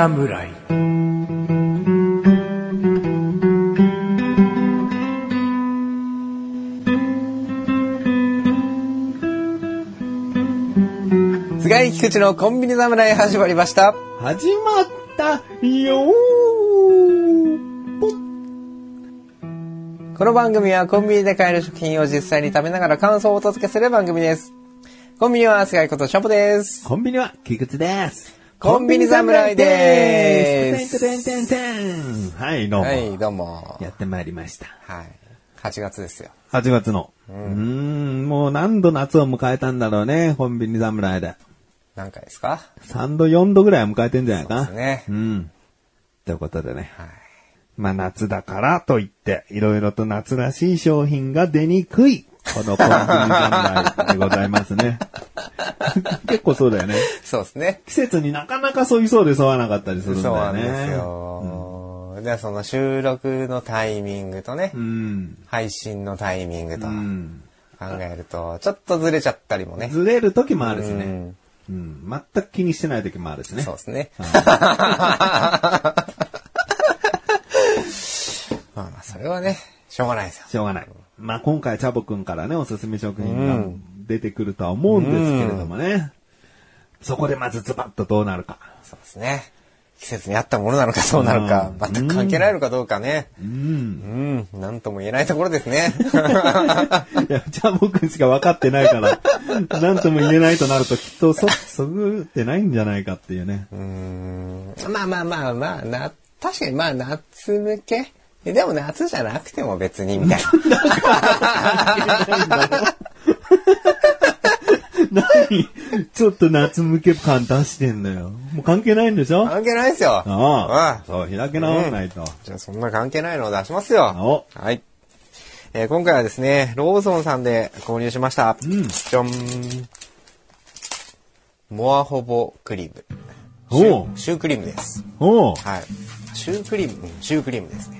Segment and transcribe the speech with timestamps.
[0.00, 0.48] 侍
[11.60, 13.94] 菅井菊池のコンビニ侍始まりました。
[14.20, 14.86] 始まっ
[15.18, 15.34] た
[15.66, 16.14] よ
[20.16, 24.54] この番組はコンビニで買える食品を実際に食べながら感想をお届けする番組です。
[25.18, 26.88] コンビニは菅井ことシャンポです。
[26.88, 28.39] コンビニは、菊池です。
[28.60, 31.00] コンビニ侍でーす。
[31.00, 32.86] てんてんてんてんはい、どうも。
[32.86, 33.78] はい、どうも。
[33.80, 34.66] やってまいりました。
[34.82, 35.06] はい。
[35.62, 36.28] 8月ですよ。
[36.52, 37.10] 8月の。
[37.30, 41.36] うーん、もう何度夏を迎えたんだろうね、コンビニ侍で。
[41.96, 44.66] 何回ですか？3度、4度ぐらいは迎えてんじゃないかな。
[44.66, 45.50] そうですねうん。
[46.26, 46.92] ということでね。
[46.98, 47.08] はい。
[47.78, 54.98] まあ夏だからといって、いろいろと夏らしい商品が出にくい、このコンビニ侍でございますね。
[56.26, 56.94] 結構そうだよね。
[57.24, 57.82] そうですね。
[57.86, 60.60] 季節になかなか沿いそうで沿わなかったりするんだそうなよね。
[60.62, 62.20] んですよ。
[62.22, 65.38] で、その収録のタイミングとね、うん。
[65.46, 67.42] 配信のタイミングと考うん。
[67.80, 69.88] えると、ちょっとずれちゃったりもね。
[69.88, 71.36] ずれる時もあるしねうん。
[71.70, 72.22] うん。
[72.34, 73.62] 全く気にしてない時もあるしね。
[73.62, 74.10] そうですね。
[74.18, 75.94] まあ
[78.90, 80.44] まあ、それはね、しょうがないですよ。
[80.50, 80.88] しょうがない。
[81.20, 83.64] まあ今回チャボくんからね、おすすめ食品が
[84.06, 86.12] 出てくるとは思うんですけれどもね。
[87.02, 88.58] そこでまずズバッとどうなるか。
[88.82, 89.52] そうですね。
[90.00, 93.28] 季節に合ったものなのかどうなのか、うん全く関係ないのかどうかね。
[93.38, 94.48] うん。
[94.52, 95.92] うん、なんとも言えないところですね。
[97.28, 99.20] いや、チャボくんしか分かってないから、
[99.78, 103.66] なんとも言えないとなるときっとそ、そぐってないんじゃないかっていうね。
[103.72, 108.10] うーん、まあまあまあまあ、な、確かにまあ夏向け
[108.44, 110.50] でも夏じゃなくても別にみたいな。
[115.10, 115.24] 何？
[116.14, 118.30] ちょっと夏向け感出してんだよ。
[118.52, 119.46] もう関係ないんでしょ？
[119.46, 120.10] 関係ないですよ。
[120.12, 122.24] ああうんそう、開け直らないと。
[122.44, 124.46] じゃあそんな関係ないのを出しますよ。
[124.54, 124.82] おはい。
[125.72, 128.52] えー今回はですね、ローソンさんで購入しました。
[128.54, 128.58] ん
[128.88, 129.30] じゃん。
[131.70, 133.04] モアホボクリーム。
[133.72, 135.04] シおうューシュークリームです。
[135.20, 135.82] おうはい。
[136.34, 137.99] シュークリーム、うんシュークリームですね。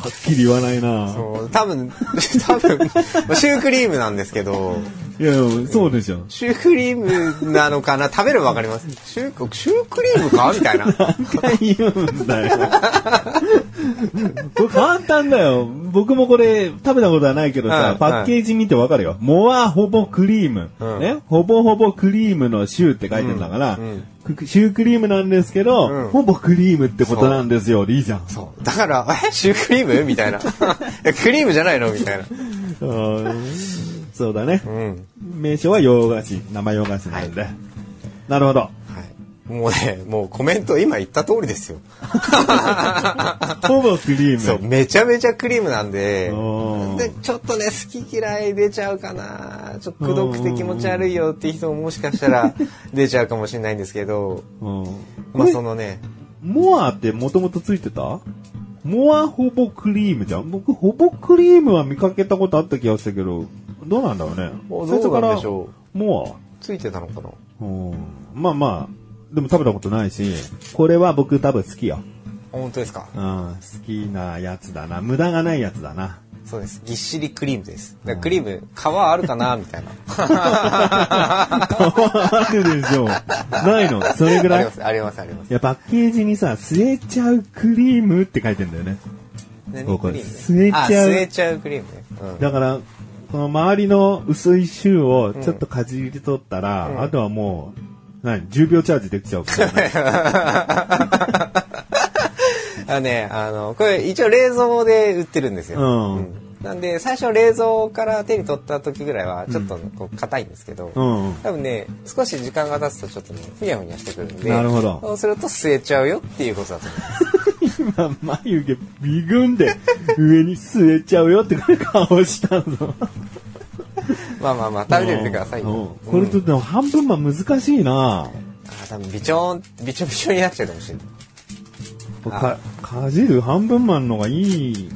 [0.00, 1.90] はっきり言わないなそう、多分、
[2.46, 2.78] 多分、
[3.34, 4.78] シュークリームなんですけど、
[5.20, 5.32] いや、
[5.72, 6.20] そうでしょ。
[6.28, 8.08] シュークリームなのかな？
[8.08, 8.86] 食べればわかります。
[9.04, 10.52] シュー、シュークリームか？
[10.54, 10.86] みたいな。
[10.86, 12.56] 何回言うんだよ。
[14.72, 15.66] 簡単だよ。
[15.66, 19.16] 僕もこれ食べたことはないけどさ、はいパッケージ見てわかるよ。
[19.18, 20.70] モアほぼクリーム。
[20.78, 21.16] うんね？
[21.26, 24.04] ほぼほぼクリームのシューって書いてるんだから、うん
[24.36, 27.86] くシュークリームなんですけど、うんほぼクリームってことなんですよ。
[27.86, 28.22] でいいじゃん。
[28.28, 28.62] そう。
[28.62, 29.32] だから、え？
[29.32, 30.40] シュークリームみたいな。
[31.04, 31.92] えクリームじゃないの？
[31.92, 32.24] みたいな。
[32.80, 33.42] うん
[34.12, 34.62] そうだね。
[34.66, 35.06] うん。
[35.40, 37.46] 名称は洋菓子、生洋菓子なんで。
[38.28, 38.60] なるほど。
[38.60, 38.68] は
[39.48, 39.52] い。
[39.52, 41.78] もうね、もうコメント今言った通りですよ。
[43.62, 44.40] ほぼクリーム。
[44.40, 49.76] そう、めちゃめちゃクリームなんでうん、で、ちょっとね、好き嫌い出ちゃうかな。
[49.80, 52.52] ちょっとくどくて気持ち悪いよっていう人ももしかしたら
[52.92, 54.84] 出ちゃうかもしれないんですけど、うん
[55.32, 56.00] まあそのね、
[56.42, 58.18] モアってもともとついてた？
[58.88, 60.50] モアほぼクリームじゃん？
[60.50, 63.44] 僕、ほぼクリームは見かけたことあった気がしたけど、
[63.86, 64.50] どうなんだろうね。
[64.70, 65.38] お最初から
[65.92, 67.28] モついてたのかな？
[67.28, 67.32] ア。
[67.60, 67.94] うん。
[68.34, 70.32] まあまあ、でも食べたことないし、
[70.72, 72.00] これは僕多分好きよ。
[72.50, 73.08] 本当ですか？
[73.14, 75.02] うん、好きなやつだな。
[75.02, 76.20] 無駄がないやつだな。
[76.48, 76.80] そうです。
[76.84, 77.96] ぎっしりクリームです。
[78.22, 79.90] クリーム、皮あるかなみたいな。
[81.50, 83.08] あるでしょう。
[83.08, 84.02] ないの？
[84.14, 84.64] それぐらい？
[84.64, 85.50] あります、あります、あります。
[85.50, 88.96] いや、パッケージにさ、吸えちゃうクリームって書いてんだよね。
[89.70, 92.02] 吸えちゃうあ、吸えちゃうクリームね。
[92.22, 92.40] うん。
[92.40, 92.78] だから、
[93.30, 101.62] この周りの薄いシューをちょっとかじり取ったら、うんあとはもう、何 ?10 秒チャージできちゃうからね。
[102.88, 105.80] あね、あの、これ一応冷蔵で売ってるんですよ。
[105.80, 111.34] うんなんで、最初冷蔵から手に取った時ぐらいは、ちょっとこう硬いんですけど、うん。
[111.42, 117.16] 多分ね、少し時間が経つとちょっとね、ふにゃふにゃしてくるんで、なるほどそうすると吸えちゃうよっていうことだと思いま
[117.70, 118.18] す。
[118.24, 119.76] 今、眉毛ビグンで
[120.16, 122.94] 上に吸えちゃうよって顔したぞ。
[124.42, 125.68] まあまあまあ、食べてみてくださいよ。
[125.70, 128.30] うんこれちょっと半分は難しいなあ
[128.88, 131.00] 多分、びちょん、びちょびちょになっちゃうかもしれな
[132.52, 132.58] い。
[132.88, 134.88] か、かじる半分マンのがいい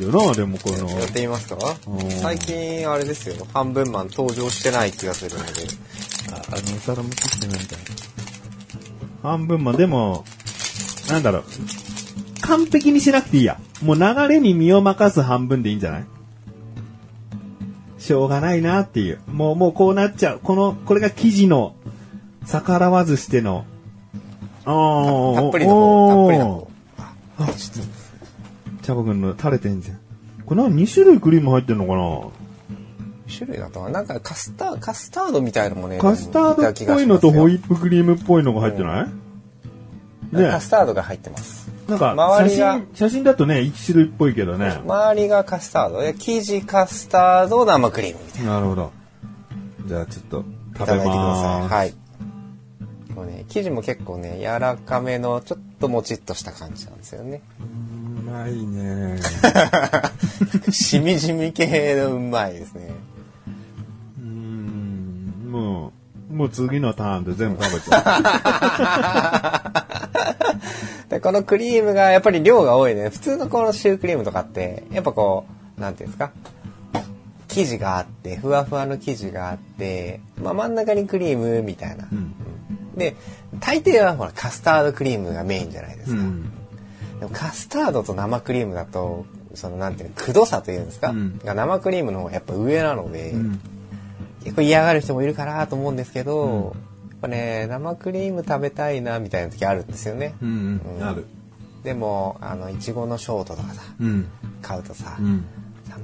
[0.00, 0.88] よな、でもこの。
[0.90, 1.56] やってみますか？
[1.86, 5.52] うん最近、あれですよ、半分マン登場してない気がするので。
[6.32, 7.84] あ、あの、お皿も切ってないみたいな。
[9.22, 10.24] 半分までも、
[11.08, 11.44] なんだろう。
[12.40, 13.60] 完璧にしなくていいや。
[13.82, 16.04] もう流れに身を任す半分でいいんじゃない？
[17.98, 19.20] しょうがないなっていう。
[19.28, 20.40] もう、もうこうなっちゃう。
[20.42, 21.76] この、これが生地の
[22.46, 23.64] 逆らわずしての。
[24.64, 26.71] ああ、たっぷりの方、たっぷりの方。
[27.44, 29.98] あ、ちょっと、チャボくんの垂れてんじゃん。
[30.46, 31.94] これ何 ?2 種類クリーム入ってんのか
[33.32, 41.70] 種類だとは、なんかカスター、カスタードみたいのもね、なカスタードっぽいのとホイップクリームっぽいのが入ってない、ねカスタードが入ってます。
[41.88, 44.80] なんか写周りが真、写真だとね、1種類っぽいけどね。
[44.84, 48.92] 周りがカスタードで、生地カスタード生クリームみたいなるほど。
[49.86, 50.44] じゃあちょっと
[50.78, 51.78] 食べただいてくだまさい。
[51.78, 51.94] はい。
[53.14, 57.42] こうね、生地も結構ね、柔らかめの、ちょっともちっとした感じなんですよね。
[57.60, 59.18] うまいね。
[60.70, 62.90] しみじみ系のうまいですね。
[64.18, 65.92] うーん、も
[66.30, 69.72] う、もう次のターンで全部食べちゃ
[71.10, 73.10] で、このクリームがやっぱり量が多いね。
[73.10, 75.44] 普通のこのシュークリームとかって、やっぱこ
[75.76, 76.30] う、なんていうんですか？
[77.48, 82.04] 生地があって、ふわふわの生地があって、まあ真ん中にクリームみたいな。
[82.04, 82.08] う。
[82.10, 82.34] うん。
[82.96, 83.16] で、
[83.60, 86.20] 大抵はほらカスタードクリームがメインじゃないですか。
[86.20, 86.50] うん。
[87.20, 93.60] でもカスタードと生クリームだと、そのなんていうの、くどさというんですか、うんが生クリームの方がやっぱ上なので、うん。
[94.44, 96.74] 結構嫌がる人もいるかなと思うんですけど、
[97.10, 100.34] やっぱね、生クリーム食べたいなみたいな時あるんですよね。
[100.42, 100.80] うん。
[101.84, 104.26] でも、あの、いちごのショートとかさ、うん。
[104.60, 105.44] 買うとさ、うん。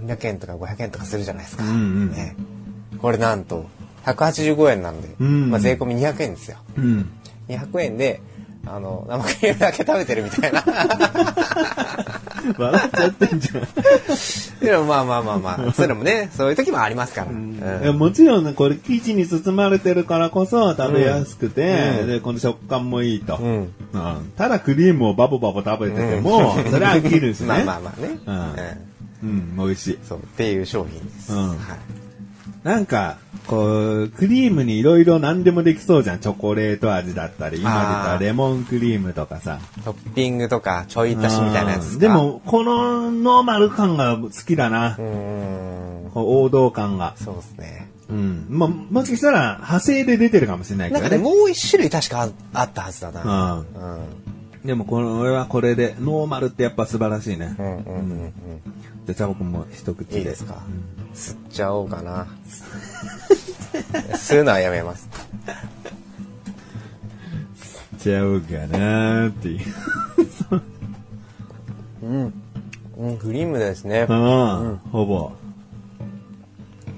[0.06, 1.64] 300円とか500円とかするじゃないですか。
[1.64, 2.36] うんうんね。
[3.00, 3.66] これなんと、
[4.14, 6.58] 185円なんで、うんまあ税込み200円ですよ。
[6.76, 7.10] うん。
[7.48, 8.20] 200円で、
[8.66, 10.62] あの、生クリームだけ食べてるみたいな。
[12.56, 13.64] 笑っちゃってんじゃん。
[14.60, 17.30] でもまあまあまあまあ、それもね、そういう時もありますから。
[17.30, 23.36] うんいやもちろんね、これ生地に包まれてるからこそ食べやすくて、うんで、この食感もいいと。
[23.36, 27.46] うんうんただクリームをバボバボ食べてても、 それは飽きるしね。
[27.48, 28.18] まあまあまあね。
[28.26, 29.98] うんうんうん、美味しい。
[30.06, 31.32] そう、っていう商品です。
[31.32, 31.58] うんはい
[32.64, 36.18] なんか、こう、クリームにいろいろ何でもできそうじゃん。
[36.18, 39.60] チョコレート味だったり、今出たレモンクリームとかさ。
[39.84, 45.00] トッピングとか、ちょい足しみたいなやつでも、このノーマル感が好きだなう。
[45.00, 47.14] ーん、王道感が。
[47.16, 47.88] そうですね。
[48.10, 48.46] うん。
[48.48, 51.08] まあ、もしかしたら派生で出てるかもしれないけどね。
[51.08, 53.54] なんかね、もう一種類確かああったはずだな。
[53.54, 54.00] うんうん。
[54.64, 57.54] でもこれ俺はこれで、ノーマルってやっぱ素晴らしいね。
[57.58, 58.32] うんうんうんうん。
[59.06, 60.18] じゃあ、チャボくんも一口で。
[60.18, 60.62] いいですか、
[61.18, 62.28] 吸っちゃおうかな。
[64.14, 65.08] 吸うのはやめます。
[67.98, 69.60] ちゃおうかなーっていう。
[72.02, 72.32] うん。
[72.96, 74.06] うん、クリームですね。
[74.08, 75.32] うん、ほぼ。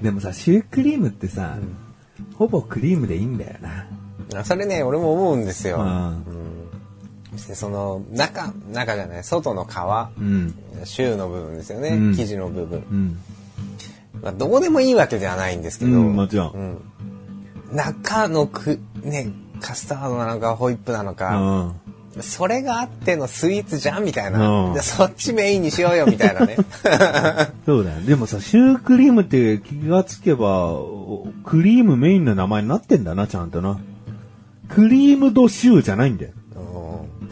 [0.01, 1.57] でもさ、シュークリームってさ、
[2.35, 3.87] ほぼクリームでいいんだよな。
[4.35, 5.77] あそれね、俺も思うんですよ。
[5.77, 6.23] うんうん
[7.31, 9.77] そしてその、中、中じゃない、外の皮、
[10.19, 10.53] うん。
[10.83, 13.17] シューの部分ですよね、うん生地の部分。
[14.21, 14.25] うん。
[14.25, 16.57] まあ、どうでもいいわけではないんですけど、うんもちろんう
[17.73, 19.31] ん中のく、ね、
[19.61, 21.79] カスタードなのか、ホイップなのうか、ん。
[22.19, 26.57] それがあってのスイーツじゃんみたいな、うんそっちメインにしようよみたいなね。
[27.65, 28.01] そうだよ。
[28.05, 33.79] でもさ、シュークリームって気がつけば、おクリームメインの名前になってんだな、ちゃんとな。
[34.67, 36.31] クリームドシューじゃないんだよ。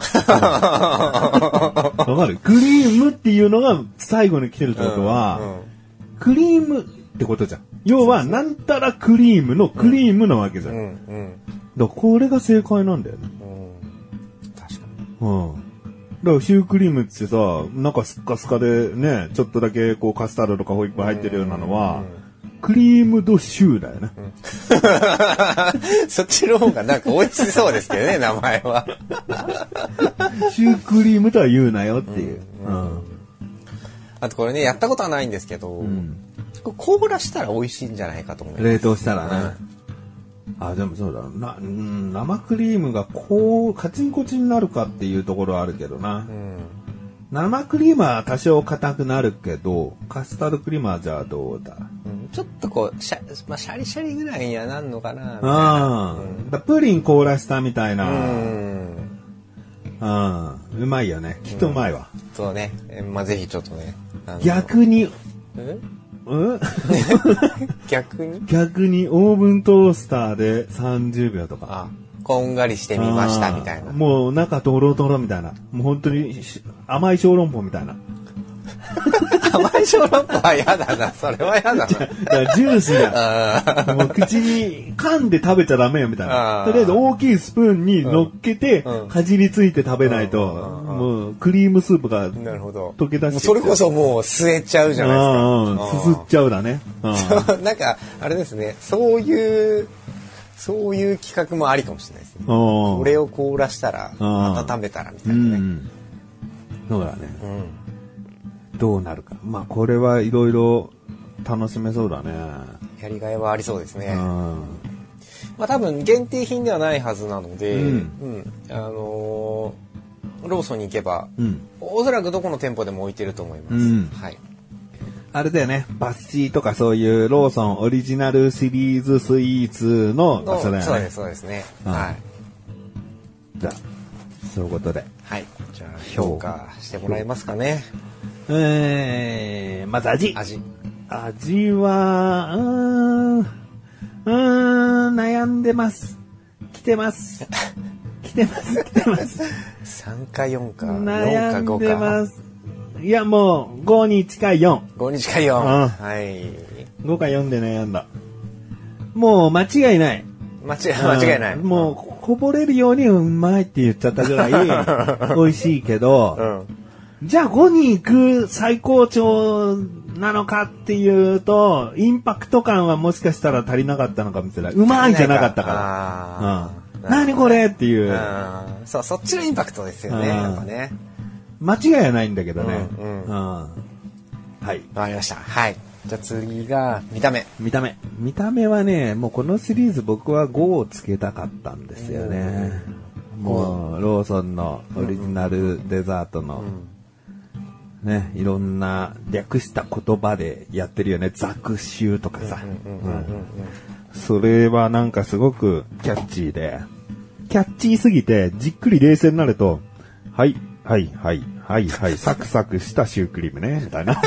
[0.00, 0.08] わ
[2.16, 2.38] かる？
[2.42, 5.40] クリームっていうのが最後に来てるってことは、
[6.20, 7.62] クリームってことじゃん。
[7.84, 10.74] 要は、なんたらクリームのクリームなわけじゃん。
[10.74, 11.32] うんだかうん
[11.76, 13.28] らこれが正解なんだよね。
[13.40, 14.86] うん確か
[15.20, 15.54] うん。
[16.22, 22.02] だからシュークリームってさ、中スッカスカでね、ちょっとだけこうカスタードとかホイップ入ってるようなのは、
[22.60, 24.10] クリームドシューだよね。
[26.04, 26.08] に。
[26.10, 28.86] そっちの方がなんか美味しそうですけどね、名前は。
[30.52, 32.40] シュークリームとは言うなよっていう。
[32.66, 33.00] うん。
[34.20, 36.16] あとこれね、やったことはないんですけど、ん
[36.62, 38.64] これ凍らしたら美味しいんじゃないかと思います。
[38.64, 39.56] 冷凍したらね。
[40.58, 41.56] あ、でもそうだな。
[41.60, 46.18] うん生クリームがこう、カチンコチンになるかっていうところはあるけどな。
[46.18, 46.56] うん
[47.32, 51.76] 生クリームは多少硬くなるけど、カスタードクリームはじゃあどうだ？
[52.04, 55.38] うんちょっとこう、シャ,、まあ、シャリシャリぐらいにはなんのかなな。
[55.42, 56.16] ああ、
[56.50, 58.10] だプリン凍らしたみたいな。
[58.10, 58.14] う
[60.00, 60.80] うん。
[60.80, 60.82] ん。
[60.82, 61.40] うまいよね。
[61.44, 62.08] きっとうまいわ。
[62.34, 62.72] そうね。
[62.88, 63.94] えまあ、ぜひちょっとね。
[64.42, 65.08] 逆に、
[65.56, 65.78] え？
[66.26, 66.60] うん？
[67.88, 68.46] 逆に？
[68.46, 71.66] 逆にオーブントースターで30秒とか。
[71.70, 71.88] あ、
[72.22, 73.92] こんがりしてみましたみたいな。
[73.92, 75.52] もう中ドロドロみたいな。
[75.72, 77.96] もう本当にし甘い小籠包みたいな。
[79.52, 81.12] 甘い小籠包は嫌だな。
[81.12, 81.86] それは嫌だな。
[81.86, 92.30] だからジュースが、もう口に噛んで食べちゃダメよみたいなとりあえず大きいスプーンに乗っけて、うんかじりついて食べないと、うんもうクリームスープが。
[92.30, 96.00] 溶け出してそれこそもう吸えちゃうじゃないですか。
[96.00, 96.80] すすっちゃうだね。
[97.62, 98.76] なんか、あれですね。
[98.80, 99.88] そういう、
[100.56, 102.44] そういう企画もありかもしれないですね。
[102.48, 105.58] おこれを凍らしたら、うん温めたらみたういなね。
[105.58, 105.90] ん。
[106.88, 107.18] そうだね。
[108.80, 108.92] うん。
[108.92, 109.36] どうなるか。
[109.44, 110.90] まあ、これはいろいろ
[111.44, 112.32] 楽しめそうだね。
[113.00, 114.14] やりがいはありそうですね。
[114.16, 114.64] うん。
[115.58, 117.88] まあ多分限定品ではないはずなので、うん
[118.68, 119.90] うんあのー
[120.42, 121.60] ローソンに行けば、うん。
[121.80, 123.74] おそらくどこの店舗でも置いてると思います。
[123.74, 124.38] うんはい。
[125.32, 125.86] あれだよね。
[125.98, 130.82] バッシーとかそういうローソンオリジナルシリーズスイーツの場所だよね。
[130.82, 131.64] そうです、そうですね。
[131.86, 132.16] うんはい。
[133.58, 133.72] じゃあ、
[134.54, 135.04] そういうことで。
[135.24, 135.44] はい。
[135.72, 137.84] じゃあ、評価してもらえますかね。
[138.52, 140.34] えー、まず味。
[140.36, 140.60] 味。
[141.08, 146.18] 味は、うーん、うーん、悩んでます。
[146.72, 147.46] 来てます。
[148.22, 149.42] 来てます、来てます。
[150.04, 151.84] 3か4か、4か悩ん5か。
[151.84, 152.42] でます。
[153.02, 154.80] いや、もう、5に近い4。
[154.98, 155.60] 5に近い4。
[155.60, 156.44] うんはい。
[157.04, 158.06] 5か4で悩んだ。
[159.14, 160.24] もう、間違いない。
[160.64, 161.54] 間違い、 間違いない。
[161.54, 164.52] うんもう、こぼれるようにうまいって言っちゃったぐらい、
[165.34, 166.79] 美味しいけど、うん。
[167.22, 169.76] じゃあ5に行く最高潮
[170.16, 174.72] なのかっていうと、インパクト感はもしかしたら足りなかったのかもしれない。
[174.72, 176.70] うまいじゃなかったか
[177.02, 177.02] ら。
[177.02, 180.92] うん、何これっていう、うんそう、そっちのインパクトですよね、うんやっぱね。
[181.60, 182.88] 間違いはないんだけどね。
[182.98, 183.90] うんうん
[184.62, 184.82] はい。
[184.94, 185.36] わかりました。
[185.36, 185.76] はい。
[186.06, 187.46] じゃあ次が、見た目。
[187.58, 187.96] 見た目。
[188.18, 192.82] 見た目はね、もうこのシリーズ僕は5をつけたかったんですよね。
[193.40, 196.62] もう、ローソンのオリジナルデザートの、
[198.02, 201.30] ね、いろんな略した言葉でやってるよね。
[201.30, 202.62] ザクシューとかさ。
[202.64, 203.24] うん
[204.12, 206.80] それはなんかすごくキャッチーで、
[207.48, 209.80] キャッチーすぎて、じっくり冷静になると、
[210.32, 214.20] はい、はい、はい、はい、はい、サクサクしたシュークリームね、みたいな。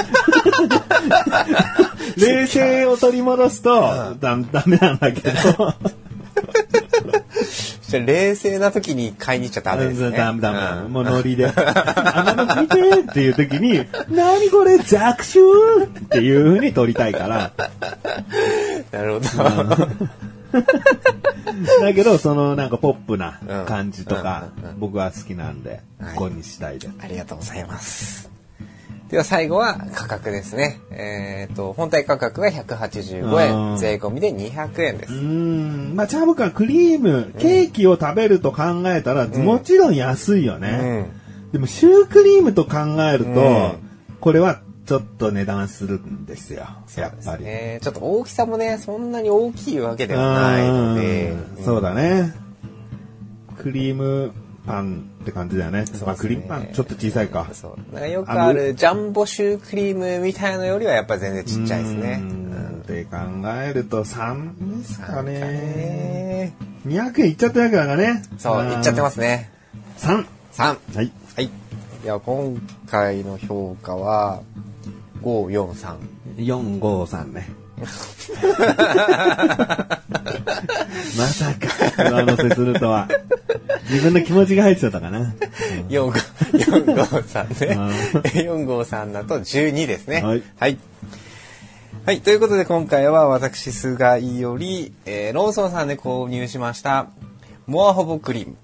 [2.18, 5.74] 冷静を取り戻すと、だ、ダメなんだけど、
[7.94, 10.18] じゃあ冷静な時に買いに行っちゃダメですね。
[10.18, 10.82] ダメダメ。
[10.86, 11.46] うんもうノリで。
[11.56, 17.52] あの見てっていう時に、何これ、ザクシューっていう風に取りたいから。
[18.92, 19.28] なるほど。
[21.82, 24.46] だけど、そのなんかポップな感じとか
[24.80, 26.94] 僕は好きなんで、はい5にしたいです。
[27.00, 28.33] ありがとうございます。
[29.14, 30.80] では最後は価格ですね。
[30.90, 35.14] えっ、と、本体価格が185うん円、税込みで200円でうす。
[35.14, 35.96] ーん。
[35.96, 41.12] まあ、チャーブカクリーム、ケーキを食べると考えたら、もちろん安いよね。
[41.52, 43.72] でも、シュークリームと考えると、うん
[44.20, 46.66] これはちょっと値段するんですよ。
[46.98, 47.44] やっぱり。
[47.46, 51.62] えーちょっと大きさもね、そんなに大きいわけではないのでう。
[51.62, 52.34] んそうだね。
[53.62, 54.32] クリーム
[54.66, 55.86] パンって感じだよね。
[56.06, 57.48] まあ、クリームパンちょっと小さいか。
[57.54, 57.94] そう。
[57.94, 62.22] なんかよくあるジャンボシュークリームみたいのよりはやっぱり全然ちっちゃいですね。
[62.84, 63.18] って考
[63.64, 65.40] えると3ですかね。
[65.40, 66.54] ね
[66.86, 68.24] 200円いっちゃったやからね。
[68.38, 69.50] そう、いっちゃってますね。
[69.98, 70.26] 3。
[70.54, 70.64] 3。
[70.96, 71.12] はい。
[71.36, 71.46] はい。
[71.46, 71.50] い
[72.06, 74.42] や、今回の評価は、
[75.22, 75.98] 5、4、3。
[76.38, 77.63] 453ね。
[81.18, 83.08] まさか、上乗せするとは。
[83.90, 85.34] 自分の気持ちが入ってちゃったかな。
[85.90, 86.12] 4、5、
[86.54, 87.76] 4、5、3ね。
[87.76, 87.90] うん
[88.22, 90.22] 4、5、3だと12ですね。
[90.22, 90.44] はい。
[90.58, 90.78] はい。
[92.06, 92.22] はい。
[92.22, 97.08] ということで今回は私、菅井より、えーローソンさんで購入しました、
[97.66, 98.56] モアホボクリーム、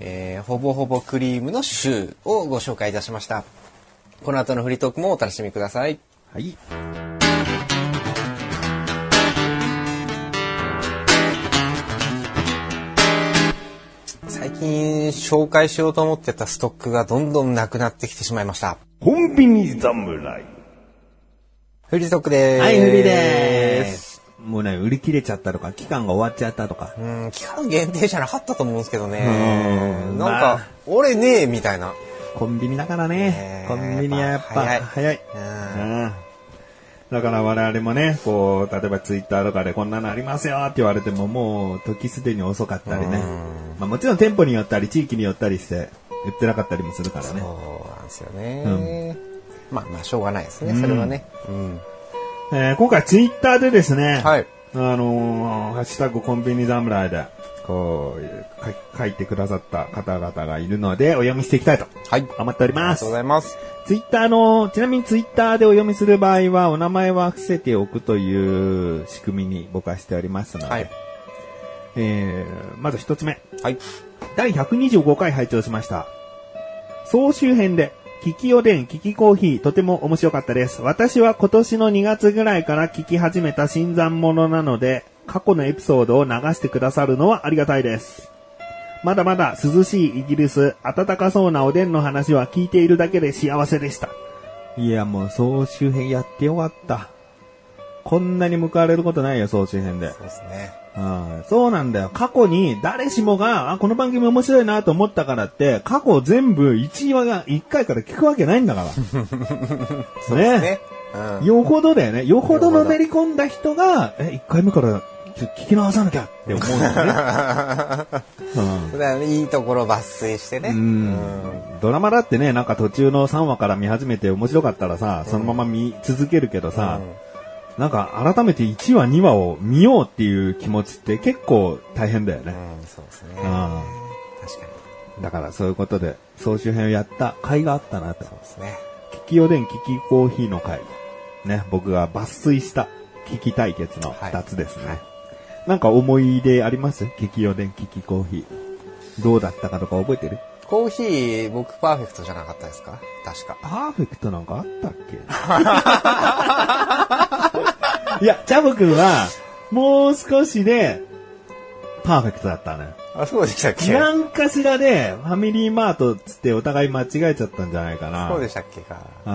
[0.00, 3.44] えーほぼほぼクリームのシューをご紹介いたしました。
[4.24, 5.98] この後のフリートークもお楽しみください。
[6.32, 7.07] はい。
[14.58, 18.78] 近紹介しようと思ってたストックがどんどんなくなってきてしまいました。
[19.00, 20.44] コンビニ侍。
[21.86, 22.62] フリートークでーす。
[22.62, 24.22] はい、フリでーす。
[24.44, 26.94] もうね、売り切れちゃったとか、期間が終わっちゃったとか。
[26.98, 29.24] うん、期間限定じゃなかったと思うんですけどね。
[30.10, 31.94] うんなんか、まあ俺ねえ、みたいな。
[32.34, 33.64] コンビニだからねね。
[33.68, 35.20] コンビニはやっぱ早い早い。
[35.34, 35.38] う
[35.78, 36.27] んうん
[37.10, 43.22] だから我々もね、こう、例えばツイッターとかでこんなのありますよって言われてももう時すでに遅かったりね。
[43.78, 45.88] まあもちろん店舗によったり地域によったりして
[46.26, 47.40] 売ってなかったりもするからね。
[47.40, 49.16] そうなんですよね。
[49.70, 51.24] まあまあ、しょうがないですね、それはね。
[51.48, 51.80] うん。
[52.52, 54.46] えー今回ツイッターでですね、はい。
[54.74, 57.24] あのーハッシュタグコンビニ侍で、
[57.68, 62.26] こう、か書いてくださった方々がいるので、お読みしていきたいとはい。
[62.38, 63.14] 思っておりますありがとうご。
[63.14, 63.58] ざいます。
[63.84, 70.90] ツイッターの、ちなみにツイッターでお読みする場合は、お名前は伏せておくという仕組みに僕はしておりますので、はい。
[71.96, 73.38] えー、まず一つ目。
[73.62, 73.76] はい。
[74.36, 76.06] 第125回拝聴しました。
[77.04, 77.92] 総集編で、
[78.24, 80.80] キキおでん、キキコーヒー、とても面白かったです。
[80.80, 88.32] 私は今年の2月ぐらいから聞き始めた新参者なので、過去のエピソードを流してくださるのはありがたいです。
[89.04, 94.08] まだまだ涼しいイギリス、暖かそうなおでんの話は聞いているだけで幸せでした。
[94.76, 97.08] いや、もう総集編やってよかった。
[98.02, 100.10] こんなに報われることないよ、総集編で。
[100.12, 100.72] そうですね。
[100.96, 102.10] うんそうなんだよ。
[102.12, 108.88] 過去に誰しもが、あ、この番組面白いなと思ったからって、過去全部1話が1回から聞くわけないんだから。
[108.90, 110.80] そうですね。
[111.40, 111.46] うん。
[111.46, 112.24] よほどだよね。
[112.24, 115.02] よほどのめり込んだ人が、え、1回目から
[115.46, 117.12] 聞き直さなきゃって思うんだよね。
[117.12, 118.14] だか
[118.92, 120.70] らいいところ抜粋してね。
[120.70, 120.80] うんう
[121.64, 127.00] んドラマだってね、なんか途中の3話から見始めて面白かったらさ、そのまま見続けるけどさ、
[127.76, 132.52] なんか改めて1話2話を見ようっていう気持ちって結構大変だよね。
[132.80, 133.28] うん、そうですね。
[133.36, 133.82] うん確か
[135.18, 135.22] に。
[135.22, 138.24] だからそういうことで、総集編をやった甲斐があったなと。
[138.24, 138.76] そうですね。
[139.26, 139.76] 聞きおでん、聞き
[140.08, 140.80] コーヒーの回。
[141.44, 142.88] ね、僕が抜粋した
[143.26, 144.86] 聞き対決の2つですね。
[144.86, 145.07] はい
[145.68, 147.04] なんか思い出あります？
[147.04, 149.22] 聞きおでん、聞きコーヒー。
[149.22, 150.38] どうだったかとか覚えてる？
[150.66, 152.98] コーヒー、僕パーフェクトじゃなかったですか？
[153.24, 153.56] 確か。
[153.62, 155.18] パーフェクトなんかあったっけ？
[158.24, 159.28] いや、チャボくんは、
[159.70, 161.02] もう少しで、
[162.02, 162.94] パーフェクトだったね。
[163.18, 163.92] あ、そうでしたっけ？
[163.92, 168.28] なんかしらで、ファミリーマートっつってお互い間違えちゃったんじゃないかな。
[168.28, 168.98] そうでしたっけか。
[169.26, 169.32] うん。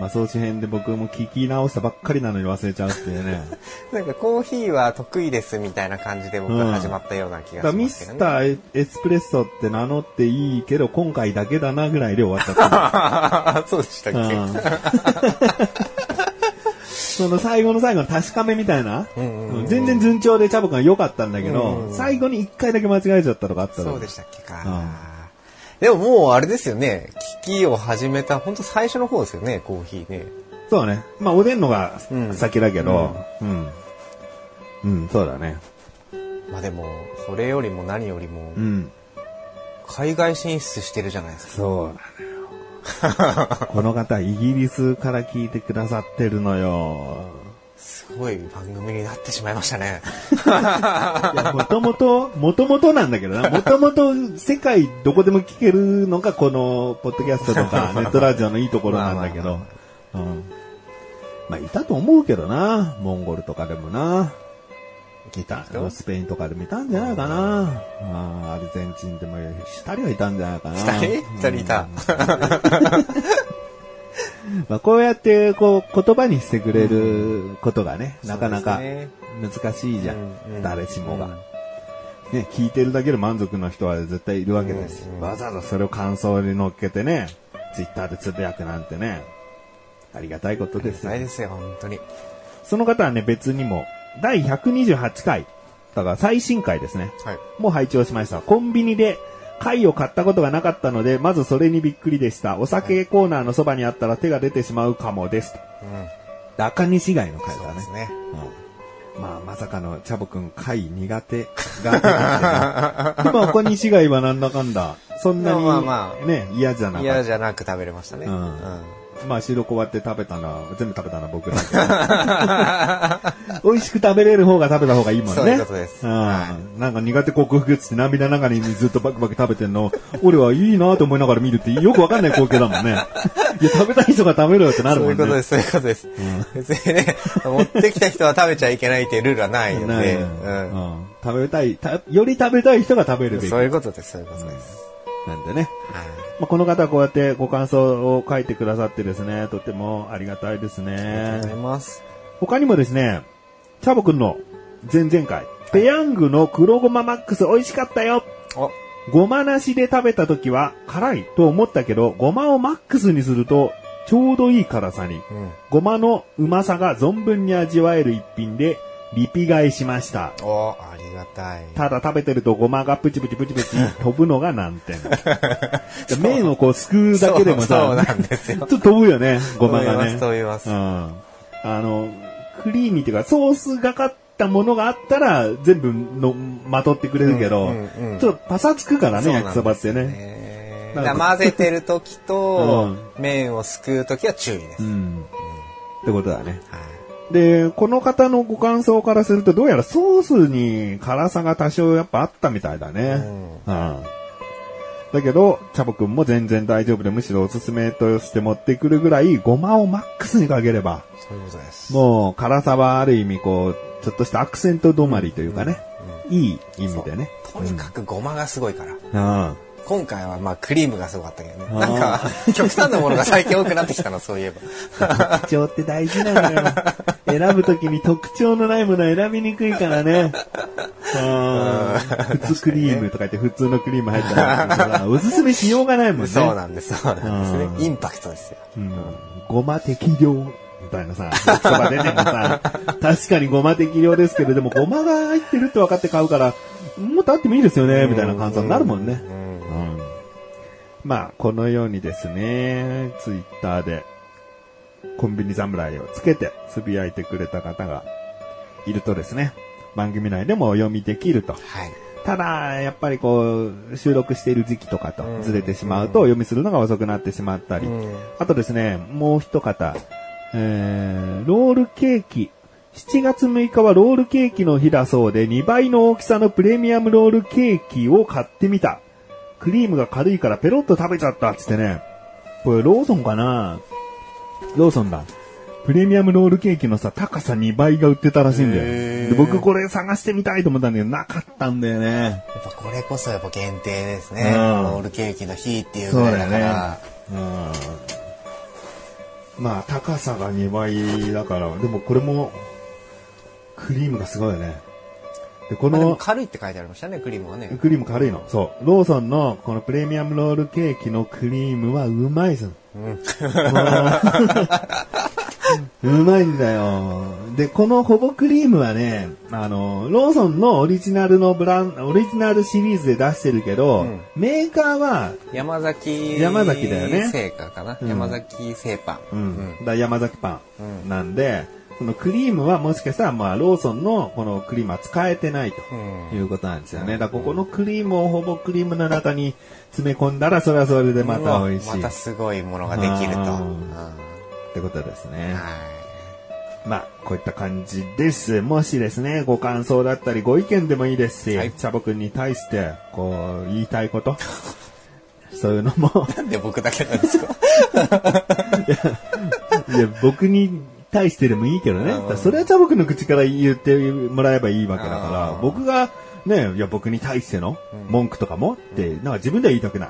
[0.00, 3.42] まあ、総集編で僕も聞き直したばっかりなのに忘れちゃうっていうね。
[3.92, 8.18] なんかコーヒーは得意ですみたいな感じで僕うん始まったような気がしますけどね。
[8.18, 13.64] スターエスプレッソって名乗っていいけど、今回だけだなぐらいで終わっちゃった。
[13.70, 14.50] そうでしたっけ、うん
[17.20, 24.62] その最後の最後の確かめみたいな、んうんうんうん全然順調でチャボくんは良かったんだけど、うんうん最後に一回だけ間違えちゃったとかあったのそうでしたっけか。
[24.64, 25.10] うん
[25.80, 27.08] でももうあれですよね。
[27.42, 30.26] 機器を始めた、本当最初の方ですよね、コーヒーね。
[30.68, 31.02] そうね。
[31.18, 33.68] まあ、おでんのがうん先だけど、うん。
[34.84, 35.56] うん、そうだね。
[36.52, 36.84] まあでも、
[37.26, 38.90] それよりも何よりもう、ん。
[39.88, 41.52] 海外進出してるじゃないですか。
[41.54, 42.29] そうなのよ。
[43.68, 47.40] この方、イギリスから聞いてくださってるのよ。
[47.76, 50.02] すごい番組になってしまいましたね。
[51.54, 53.48] もともと、もともとなんだけどな。
[53.48, 59.60] もともと世界どこでも聞けるのがこの、ポッドキャストとか、 ネットラジオのいいところなんだけど。
[60.14, 60.44] うん。
[61.48, 62.96] まあ、いたと思うけどな。
[63.00, 64.32] モンゴルとかでもな。
[65.30, 67.82] 聞いた人スペインとかでもいたんじゃないかな。
[68.00, 70.76] あーアルゼンチンでも二人はいたんじゃないかな。
[70.76, 71.88] 二人二人いた。
[74.68, 78.80] まあ、こうやって、こう、言葉にしてくれることがね、なかなか
[79.40, 80.62] 難しいじゃん。
[80.62, 81.26] 誰しもが。
[81.26, 81.50] うん
[82.32, 87.28] ね、聞いてるだけで満足の人は絶対いるわけですし、うんうんわざわざそれを感想に乗っけてね、
[87.74, 89.22] ツイッターでつぶやくなんてね、
[90.14, 91.98] ありがたいことですよないですよ、本当に。
[92.64, 93.84] その方はね、別にも、
[94.22, 95.46] 第128回、
[95.94, 97.12] だから最新回ですね。
[97.24, 97.38] はい。
[97.58, 98.40] もう拝聴しました。
[98.40, 99.18] コンビニで
[99.60, 102.58] 貝を買ったことがなかったので、まずそれにびっくりでした。
[102.58, 105.52] お酒コーナーのそばにあったら手が出てしまうかもです。
[105.54, 105.58] と
[106.58, 106.64] うん。
[106.64, 107.90] 赤西貝の貝だねそうです。
[107.92, 108.08] ね。
[108.34, 108.60] うん
[109.20, 111.48] まあ、まさかのチャボくん貝苦手
[111.84, 113.22] がね。
[113.24, 117.04] でも赤西貝はなんだかんだ、そんなに、まあまあね、嫌じゃなかった。
[117.04, 118.26] 嫌じゃなく食べれましたね。
[118.26, 121.56] うんうんまあ、白子割って食べたのは、全部食べたのは僕だ
[123.60, 123.70] けど。
[123.70, 125.34] 美味しく食べれる方が食べた方がいいもんね。
[125.34, 132.92] そういうことですうんはなんか苦手克服っつって涙ながらにずっとバクバク食べてんの、俺はいいなと思いながら見るってよくわかんない光景だもんね。
[133.60, 135.16] いや、食べたい人が食べろよってなるもんね。
[135.16, 136.08] そういうことです、そういうことです。
[136.54, 143.48] 別にね、持ってきた人は食べちゃいけないっていうルールはないのないで、ううんん食べたいた、より食べたい人が食べるべき。
[143.48, 144.89] そういうことです、そういうことです。
[145.26, 145.68] なんでね。
[145.92, 146.06] はい
[146.40, 151.62] まあ、この方はこうやってご感想を書いてくださってですね、とてもありがたいですありがとうございね。
[151.62, 152.02] ます。
[152.40, 153.20] 他にもですね、
[153.82, 154.38] チャボくんの
[154.90, 158.24] 前々回、ペヤングの黒ごまマックス美味しかったよ
[158.56, 158.70] お、
[159.12, 163.72] ごまなしで食べた時は辛いと思ったけど、ごまをマックスにすると
[164.06, 165.50] ちょうどいい辛さに、うん。
[165.70, 168.78] ごまのうまさが存分に味わえる一品で、
[169.14, 170.32] リピ買いしました。
[170.42, 171.66] お、ありがたい。
[171.74, 174.98] ただ食べてるとごまがプチプチプチプチ飛ぶのが難点。
[176.20, 180.18] 麺をこうすくうだけでもさ、そうなんですよちょっと飛ぶよね、ごまがね。
[180.18, 180.86] 飛びます、飛びうん。
[180.86, 181.20] ます。
[181.62, 182.08] あの、
[182.62, 186.34] クリーミーっていうか、ソースがかったものがあったら、全部の、
[186.66, 190.92] まとってくれるけど、うんうんうんちょっとパサつくからね、焼きそばってね。
[190.94, 194.82] だ混ぜてる時と、麺をすくう時は注意です。
[194.82, 195.24] うん。
[196.02, 196.60] ってことだね。
[196.70, 196.99] はい
[197.32, 203.22] で、この方のご感想からすると、どうやらソースに辛さが多少やっぱあったみたいだね。
[203.66, 204.02] うん。
[205.12, 211.92] だけど、チャボくんも全然大丈夫で、むしろおすすめとして持ってくるぐらい、ごまをマックスにかければ、そういうことです。
[211.92, 215.78] もう辛さはある意味こう、ちょっとしたアクセント止まりというかね、
[216.30, 217.28] いい意味でね。
[217.52, 219.48] とにかくごまがすごいから。
[219.48, 219.56] うん。
[219.86, 221.80] 今回はまあクリームがすごかったけどね。
[221.80, 222.20] なんか、
[222.54, 225.38] 極端なものが最近多くなってきたな、そういえば。
[225.38, 226.62] 特徴って大事なのよ。
[227.26, 230.32] 選ぶときに特徴のないものは選びにくいからね。
[231.12, 231.98] うん
[232.38, 236.28] 普通クリームとか言って普通のクリーム入ったら、 おすすめしようがないもんね。
[236.28, 237.84] そうなんです、そうなんですうんね。
[237.84, 238.58] インパクトですよ。
[238.76, 238.92] うん
[239.48, 240.52] ごま適量み
[240.92, 242.60] たいなさ、言葉出てもさ、
[243.02, 246.54] 確かにごま適量ですけれども、ごまが入ってるって分かって買うから、
[246.98, 249.20] もっとあってもいいですよね、みたいな感想になるもんね。
[251.04, 254.04] まあ、このようにですね、ツイッターで、
[255.16, 258.04] コンビニ侍をつけて、つぶやいてくれた方が
[258.86, 259.52] いるとですね、
[259.96, 261.54] 番組内でもお読みできると。
[261.54, 261.60] はい。
[262.24, 269.94] ただ、やっぱりこう、収録している時期とかとうんずれてしまうと、お読みするのが遅くなってしまったり、うんあとですね、もう一方、
[270.54, 272.50] えー、ロールケーキ。
[272.92, 279.00] 7月6日はロールケーキの日だそうで、2倍の大きさのプレミアムロールケーキを買ってみた。
[279.60, 282.02] クリームが軽いからペロッと食べちゃったっつってね。
[282.64, 283.78] これローソンかな？
[284.76, 285.24] ローソンだ。
[285.84, 288.84] プレミアムロールケーキのさ、高さ2倍が売ってたらしいんだよ。
[288.84, 292.06] で僕これ探してみたいと思ったんだけど、なかったんだよね。
[292.06, 294.42] やっぱこれこそやっぱ限定ですね。
[294.44, 296.98] うんロールケーキの日っていうぐらいだから。
[297.32, 297.72] うん。
[299.64, 302.50] まあ、高さが2倍だから、でもこれも、
[303.76, 304.80] クリームがすごいよね。
[305.70, 307.78] で、この、軽いって書いてありましたね、クリームはね。
[307.80, 308.42] クリーム軽いの。
[308.48, 308.86] そう。
[308.86, 312.68] ローソンのこのプレミアムロールケーキのクリームはうまいぞ。
[316.02, 317.22] うまいんだよ。
[317.56, 329.36] で、このほぼクリームはね、あの、ローソンのオリジナルのブラン、オリジナルシリーズで出してるけど、うんメーカーは、山崎山崎だよね製菓かな、うん山崎製パン。
[329.36, 329.84] うん。
[329.84, 331.64] だ山崎パうんンなんで、
[332.00, 337.18] このクリームはもしかしたら、まあ、ローソンのこのクリームは使えてないとうんいうことなんですよね。
[337.18, 339.54] だからここのクリームをほぼクリームの中に
[339.90, 341.96] 詰め込んだら、それはそれでまた美味しい。
[341.96, 343.40] またすごいものができると。
[343.42, 345.52] ってことですね。
[345.52, 345.60] は
[346.86, 348.62] まあ、こういった感じです。
[348.62, 354.38] もしですね、ご感想だったりご意見でもいいですし、はいチャボくんに対して、こう、言いたいこと、
[355.52, 356.34] そういうのも、い。
[356.34, 357.54] なんで僕だけなんですか？
[359.94, 362.14] いや、僕に対してでもいいけどね。
[362.36, 366.10] それはチャボくんの口から言ってもらえばいいわけだからう、ん僕が、
[366.46, 367.76] ね、いや、僕に対しての
[368.08, 370.08] 文句とかもって、なんか自分では言いたくない。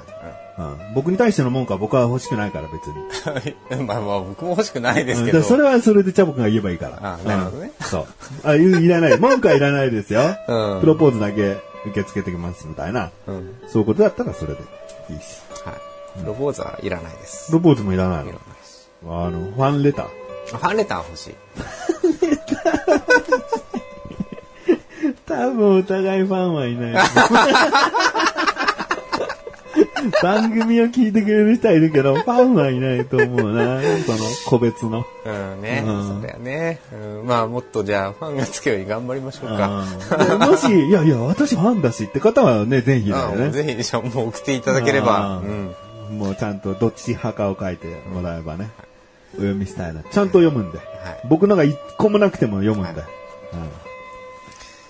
[0.59, 2.89] うん、僕に対しての文句は僕は欲しくないから別
[3.79, 3.85] に。
[3.87, 5.43] まあまあ僕も欲しくないですうんけど。
[5.43, 6.99] それはそれでチャボくんが言えばいいから。
[7.15, 8.07] あなるほどねうんそう。
[8.45, 9.19] あ、いいらない。
[9.19, 10.21] 文句はいらないですよ。
[10.49, 13.11] うんプロポーズだけ受け付けてきますみたいな。
[13.27, 13.55] うん。
[13.69, 14.61] そういうことだったらそれで
[15.09, 15.41] いいし。
[15.65, 16.27] はい。
[16.27, 17.47] ロボーズはいらないです。
[17.47, 18.25] プロポーズもいらないの？
[18.25, 18.91] いらないです。
[19.07, 20.20] あの、ファンレター。
[20.59, 21.35] ファンレター欲しい。
[25.27, 26.95] 多分お互いファンはいない。
[30.23, 33.81] 番組を聞いてくれる人はいるけど、ファンはいないと思うな。
[34.05, 35.07] その個別の。
[35.25, 35.85] うんね。
[35.87, 36.81] うんそうだよね。
[36.93, 39.85] うんまあもっとじゃあファンがつくように頑張りましょうか。
[40.47, 43.51] もし、いやいや、私ファンだしって方はね、ぜひだよね。
[43.51, 45.39] ぜひじゃあもう送っていただければ。
[45.39, 45.75] ううん
[46.17, 46.19] ん。
[46.19, 48.71] もうちゃんとどっち派かを書いてもらえばね、
[49.35, 50.03] お読みしたいな。
[50.03, 50.79] ちゃんと読むんで。
[50.79, 50.87] はい
[51.29, 53.01] 僕のが一個もなくても読むんで。
[53.01, 53.07] は
[53.53, 53.71] うん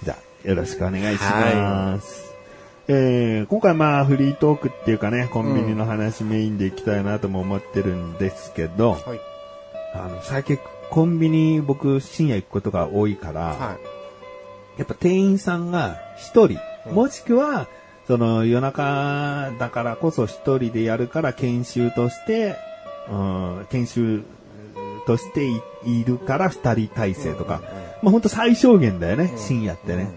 [0.03, 2.35] じゃあ、よろしくお願いします。
[2.89, 9.21] えー、今回まあフリートークっていうかね、コンビニの話メインでいきたいなとも思ってるんですけど、はい。
[9.95, 10.59] あの、最近
[10.91, 13.79] コンビニ僕深夜行くことが多いから、は
[14.77, 17.69] やっぱ店員さんが一人、うんもしくは、
[18.07, 22.57] その夜中だからこそ一人でやるから研修として、
[23.09, 23.15] う
[23.63, 24.23] ん、研修
[25.07, 30.09] としていいるから二人体制とか、うんうんうんまあ本当最小限だよね、うん深夜ってね。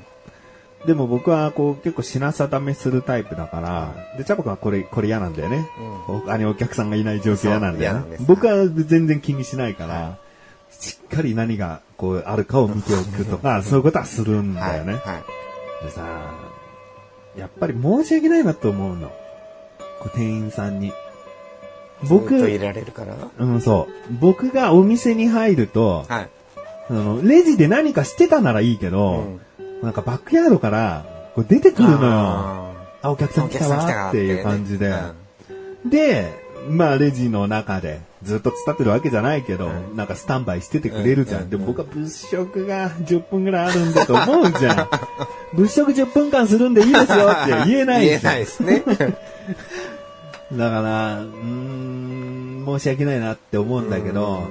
[0.86, 5.66] でも僕はこう結構品定めするタイプだから、で、チャボ君はこれ、これ嫌なんだよね。
[6.08, 8.18] 他にお客さんがいない状況嫌なんだよね。
[8.22, 10.18] 僕は全然気にしないから、
[10.70, 14.72] しっかり何がこうあるかを見ておくとか、 そういうことはするんはい。
[14.72, 14.94] だよね。
[14.94, 15.00] は
[15.82, 15.86] い。
[15.86, 16.02] でさ、
[17.38, 19.08] やっぱり申し訳ないなと思うの。
[20.02, 20.92] こう店員さんに。
[22.08, 23.16] 僕、ずっといられるから。
[23.38, 24.14] うん、そう。
[24.20, 26.30] 僕がお店に入ると、はい。
[26.90, 29.40] あの、レジで何かしてたならいいけど、
[29.82, 32.12] なんかバックヤードからこう出てくるのよ。
[32.12, 34.94] ああ、お客さん来たわっていう感じで。
[35.88, 36.32] うで、
[36.70, 41.44] まあレジの中でずっと伝ってるわけじゃないけど、なんかスタンバイしててくれるじゃん。
[41.44, 44.90] うんで、僕は物色が10分ぐらいあるんだと思うじゃん。
[45.54, 48.84] 物色10分間するんでいいですよって言えない言えじゃん ないですね。
[50.58, 54.44] だから、うーん、申し訳ないなって思うんだけど、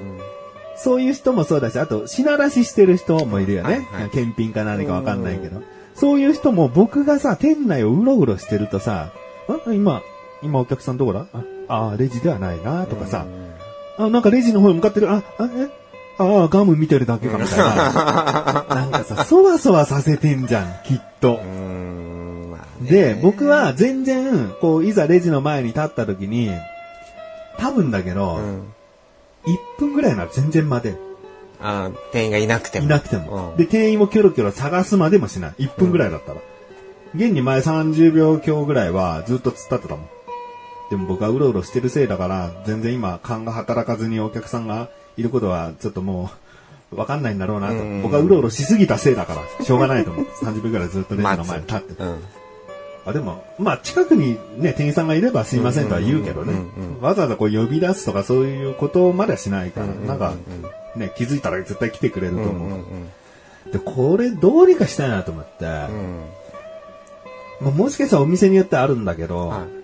[0.77, 3.87] そういう人もそうだし、あと、品出ししてる人もいるよね。
[3.93, 5.63] はいはい検品か何かわかんないけど。
[5.95, 9.11] そういう人も僕がさ、店内をうろうろしてるとさ、
[9.49, 10.03] あ今、
[10.43, 11.27] 今お客さんどこだ？
[11.69, 13.27] あ、あレジではないなとかさ、
[13.99, 15.69] あ、なんかレジの方に向かってる、あ、あ、え？
[16.19, 17.65] ああ、ガム見てるだけかみたいな。
[18.75, 21.41] なんかさ、そわそわさせてんじゃん、きっと。
[22.87, 26.51] で、僕は全然、こう、いざレジの前に立った時に、
[27.59, 28.73] 多分だけど、うん
[29.45, 30.99] 1分ぐらいなら全然待てる。
[31.61, 32.87] あ店員がいなくても。
[32.87, 33.51] いなくても。
[33.51, 35.55] うんで、店員をキョロキョロ探すまでもしない。
[35.65, 36.41] 1分ぐらいだったら。
[37.15, 40.07] 現に前30秒強ぐらいはずっと突っ立ってたもん。
[40.91, 46.31] でも僕はうろうろしてるせいだから、全然今勘が働かずにお客さんがいることはちょっとも
[46.93, 47.75] う、わかんないんだろうなと。
[47.75, 50.27] うん僕はうろうろしすぎたせいだから、しょうがないと思う。
[50.43, 52.05] 30秒ぐらいずっとレジの前に立ってた。
[52.05, 52.23] うん。
[53.05, 56.55] あ、でも、まあ、近くにね、店員さんがいればすいませんとは言うけどね。
[57.01, 60.35] わざわざこう呼び出すとかそういうことまではしないから、なんか、
[60.97, 62.79] ね、気づいたら絶対来てくれるとうん思う。
[62.79, 62.85] うん
[63.73, 66.25] で、これどうにかしたいなと思って、うん。
[67.61, 69.83] まあ、もしかしたらお店によってあるんだけど、はい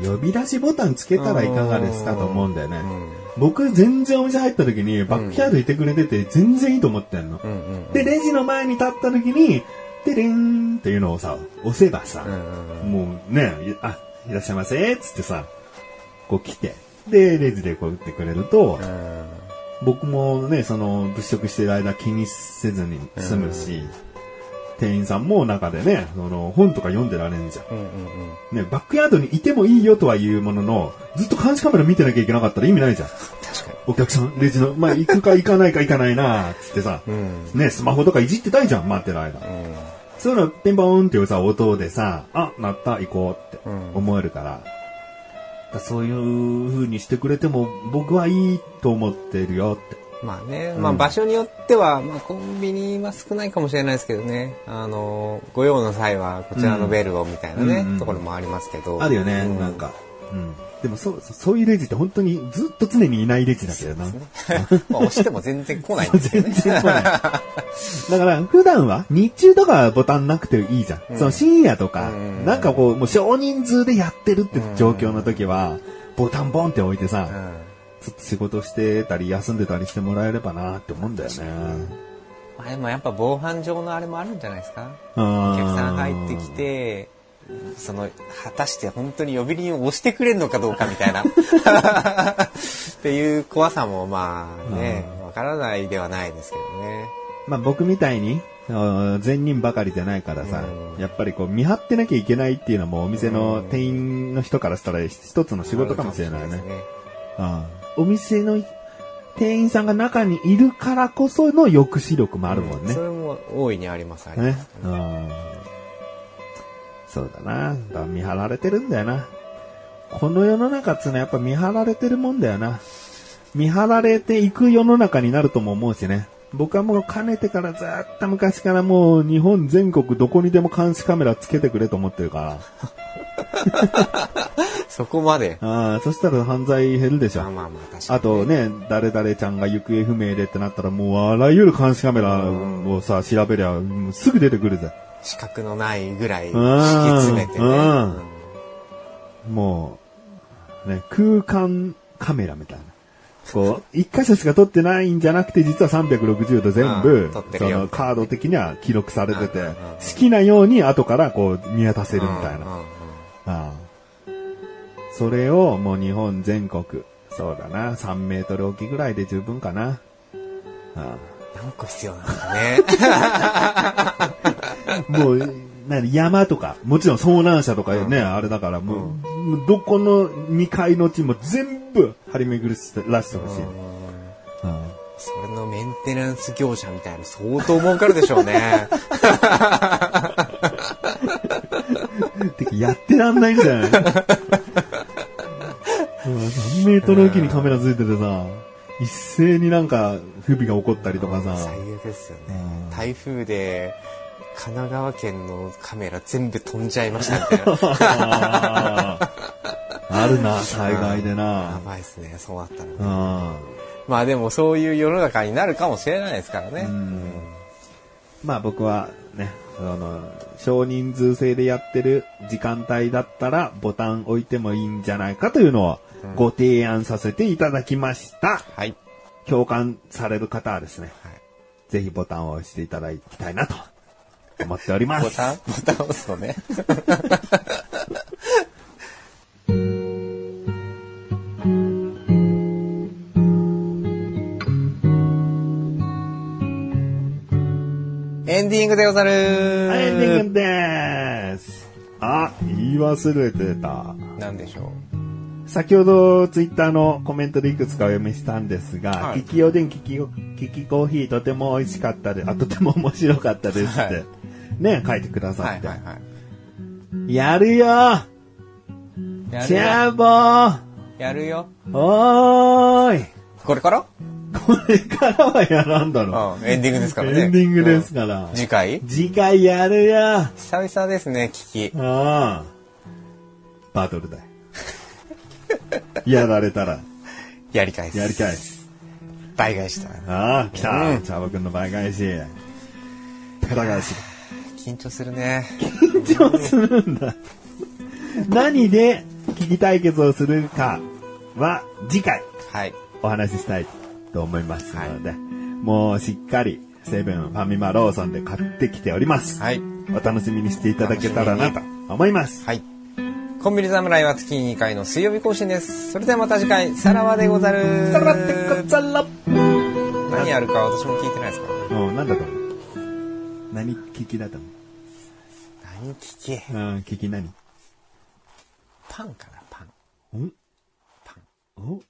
[0.00, 2.78] 呼び出しボタンつけたらいかがですかと思うんだよね。
[2.78, 7.40] うん僕全然お店入った時にバックヤードいてくれてて全然いいと思ってんの。
[7.94, 9.62] で、レジの前に立った時に、
[10.04, 12.24] でれんっていうのをさ、押せばさ、
[12.82, 15.44] うんもうね、いあ、いらっしゃいませ、つってさ、
[16.28, 16.74] こう来て、
[17.08, 19.42] で、レジでこう打ってくれると、うん
[19.84, 23.82] 僕もね、その、物色してる間気にせずに済むし、
[24.78, 28.56] 店員さんも中でね、その、本とか読んでられんじゃん。
[28.56, 33.08] ね、バックヤードにいてもいいよとは言うものの、ずっと監視カメラ見てなきゃいけなかったら意味ないじゃん。
[33.08, 37.14] 確かお客さん、レジの、まあ、行くか行かないか行かないなつってさ、に。
[37.14, 37.58] うん。
[37.58, 39.40] ね、スマホとかいじってたいじゃん、待ってる間。
[39.40, 39.71] うん
[40.22, 44.44] そういうの、ピンポーンっていうさ、音でさ、あ、鳴った、行こうってうん思えるから。
[44.44, 44.64] だか
[45.74, 49.96] らそういう風にしてくれても、僕はいいと思ってるよって。
[50.24, 59.02] まあね、まあ場所によっては、まあコンビニは少ないかもしれないですけどね、あの、ご用の際はこちらのベルをみたいなね、うんところもありますけど。
[59.02, 59.90] あるよね、うんなんか。
[60.32, 60.54] うん。
[60.82, 64.06] でもそう、そういうレジって本当にずっと常にいないレジだけどな。
[64.90, 66.54] まあ押しても全然来ないんですけどね。
[66.54, 67.02] 全然来ない。
[67.04, 71.18] だから、普段は日中とかはボタンなくていいじゃん。
[71.18, 75.78] その深夜とか、うんなんかこう、もう少人数でやってるって状況の時は、
[76.16, 77.28] ボタンボンって置いてさ、
[78.00, 81.36] ちょっと仕事してたり休んでたりしてもらえればなって思うんだよね。
[82.58, 84.90] まあでもやっぱ防犯上のあれもあるんじゃないですか。
[85.16, 87.08] おお客さん入ってきて、
[87.76, 88.08] その、
[88.44, 91.22] 果たして本当に呼び鈴を押してくれるのかどうかみたいな。
[91.22, 91.24] っ
[93.02, 97.06] ていう怖さもまあね、わからないではないですけどね。
[97.46, 100.62] まあ僕みたいに、あ善人ばかりじゃないからさ、
[100.94, 106.62] うんやっぱりこう見張ってなきゃいけないっていうのもお店の店員の人からしたら一つの仕事かもしれないね。
[107.38, 107.64] うん
[107.96, 108.62] お店の
[109.36, 113.02] 店員さんが中にいるからこその抑止力もあるもんねそ。
[113.02, 114.68] れも大いにあります、ありまねす。
[114.84, 115.28] うん
[117.12, 117.74] そうだな。
[117.74, 119.26] だから見張られてるんだよな。
[120.10, 122.80] この世の中っつうのはやっぱ見張られてるもんだよな。
[123.54, 126.26] 見張られていく世の中になるとも思うしね。
[126.54, 132.58] 僕はもうかねてからずっと昔からもう日本全国どこにでも監視カメラつけてくれと思ってるから。
[134.88, 135.58] そこまで。
[135.60, 137.50] ああ、そしたら犯罪減るでしょまあ。
[137.50, 138.44] まあまあ、確かに、あと。
[138.44, 143.80] ね、誰々ちゃんが行方不明でってなったらもうあらゆる監視カメラをさ、調べりゃ
[144.12, 144.92] すぐ出てくるぜ。
[145.22, 147.64] 資格のないぐらい敷きうん詰めてね。
[147.64, 148.32] うんうん
[149.50, 149.98] も
[150.86, 152.84] う、ね、空間カメラみたいな。
[153.52, 159.74] こう、一箇所しか撮ってないんじゃなくて、実は360度全う部そのカード的には記録されてて好
[160.16, 162.60] きなように後からこう見渡せるみたい
[163.46, 163.72] な。
[165.14, 166.84] それをもう日本全国、
[167.30, 169.98] そうだな、3メートル置きぐらいで十分かな。
[170.94, 171.16] あ
[171.54, 172.78] 何個必要なんだね。
[174.92, 175.54] あもう、
[175.88, 183.12] 何、山とか、もちろん遭難者とかね、あれだからもう、もうどこの2階の地も全部張り巡らしてほ
[183.54, 183.62] しい。
[184.64, 184.86] あ
[185.18, 188.88] それのメンテナンス業者みたいな相当儲かるでしょうね。
[188.90, 190.48] あ
[192.56, 193.90] てか、やってらんないんじゃない？
[196.26, 198.46] うん3メートル置きにカメラついててさ、
[199.00, 202.54] 一斉になんか不備が起こったりとかさ、最悪ですよね。
[202.84, 202.90] うん。
[202.90, 203.94] 台風で、
[204.56, 209.18] 神奈川県のカメラ全部飛んじゃいましたみたいな。
[209.20, 209.28] あ
[210.10, 211.80] あるな、災害でやな。
[211.84, 212.96] ばいっすね、そうなったらね。
[212.98, 213.56] うん。
[214.08, 216.86] まあでもそういう世の中になるかもしれないですからね。
[218.44, 220.20] まあ僕はね、あの、
[220.58, 225.98] 少人数制でやってる時間帯だったらボタン置いてもいいんじゃないかというのを
[226.36, 228.62] ご提案させていただきました。
[228.76, 228.94] はい。
[229.46, 231.32] 共感される方はですね、はい
[231.92, 233.74] ぜひボタンを押していただきたいなと
[234.64, 235.24] 思っております。
[235.24, 236.56] ボタンボタン押すのね。
[248.46, 251.90] エンディングでござるはい、エンディングです。
[252.20, 254.14] あ、言い忘れてた。
[254.38, 254.92] なんでしょ
[255.66, 260.18] 先ほどツイッターのコメントでいくつかお読みしたんですが、はいキキおでんキキ
[260.58, 264.24] キキコーヒーとても美味しかったで、あ、とても面白かったですって、はい
[264.78, 265.54] ね、書いてくだう。
[265.54, 265.86] さって。
[265.88, 266.18] はいはいは
[267.28, 267.34] い。
[267.34, 267.86] やるよ
[269.66, 270.12] チャよ。
[270.12, 270.80] ボー
[271.18, 271.66] やるよ。
[271.92, 273.26] おーい
[273.64, 274.00] これから？
[274.00, 274.08] こ
[274.88, 276.58] れからはやらんだろ。
[276.60, 276.68] うん。
[276.68, 277.40] エンディングですからね。
[277.42, 278.44] エンディングですから。
[278.46, 279.00] うん次回？
[279.06, 281.98] 次回やるよ久々ですね、聞き。
[281.98, 282.72] ああ。
[283.92, 284.42] バトルだよ。
[286.26, 287.00] やられたら、
[287.72, 288.18] やり返す。
[288.18, 288.88] やり返す。
[289.56, 290.10] 倍返しだ。
[290.26, 292.26] ああ、来た、うんチャボくんの倍返し。
[293.60, 294.14] 手返し。
[294.84, 295.66] 緊張するね。
[295.80, 297.34] 緊張するんだ。
[298.48, 299.24] 何で
[299.56, 301.00] 危機対決をするか
[301.56, 302.42] は次回
[302.72, 302.94] はい。
[303.22, 303.86] お話ししたい
[304.32, 305.32] と思いますので、
[305.82, 309.60] もうしっかりセブン、ファミマ、ローソンで買ってきております。
[309.60, 309.80] はい。
[310.10, 312.64] お楽しみにしていただけたらなと思います。
[312.64, 312.82] はい。
[313.62, 316.10] コンビニ侍は月に2回の水曜日更新です。
[316.10, 318.10] それではまた次回、さらばでござる。
[318.12, 319.24] さらってこざら
[320.32, 322.08] 何やるか私も聞いてないですからね。
[322.08, 322.61] うん、なんだと思う？
[323.72, 324.66] 何聞きだと思
[325.82, 327.50] 何聞けううん、聞き何？
[329.08, 329.86] パンかな、パ
[330.34, 330.38] ン。
[330.44, 330.52] ん
[331.24, 331.36] パ
[331.80, 331.82] ン。
[331.82, 332.02] お？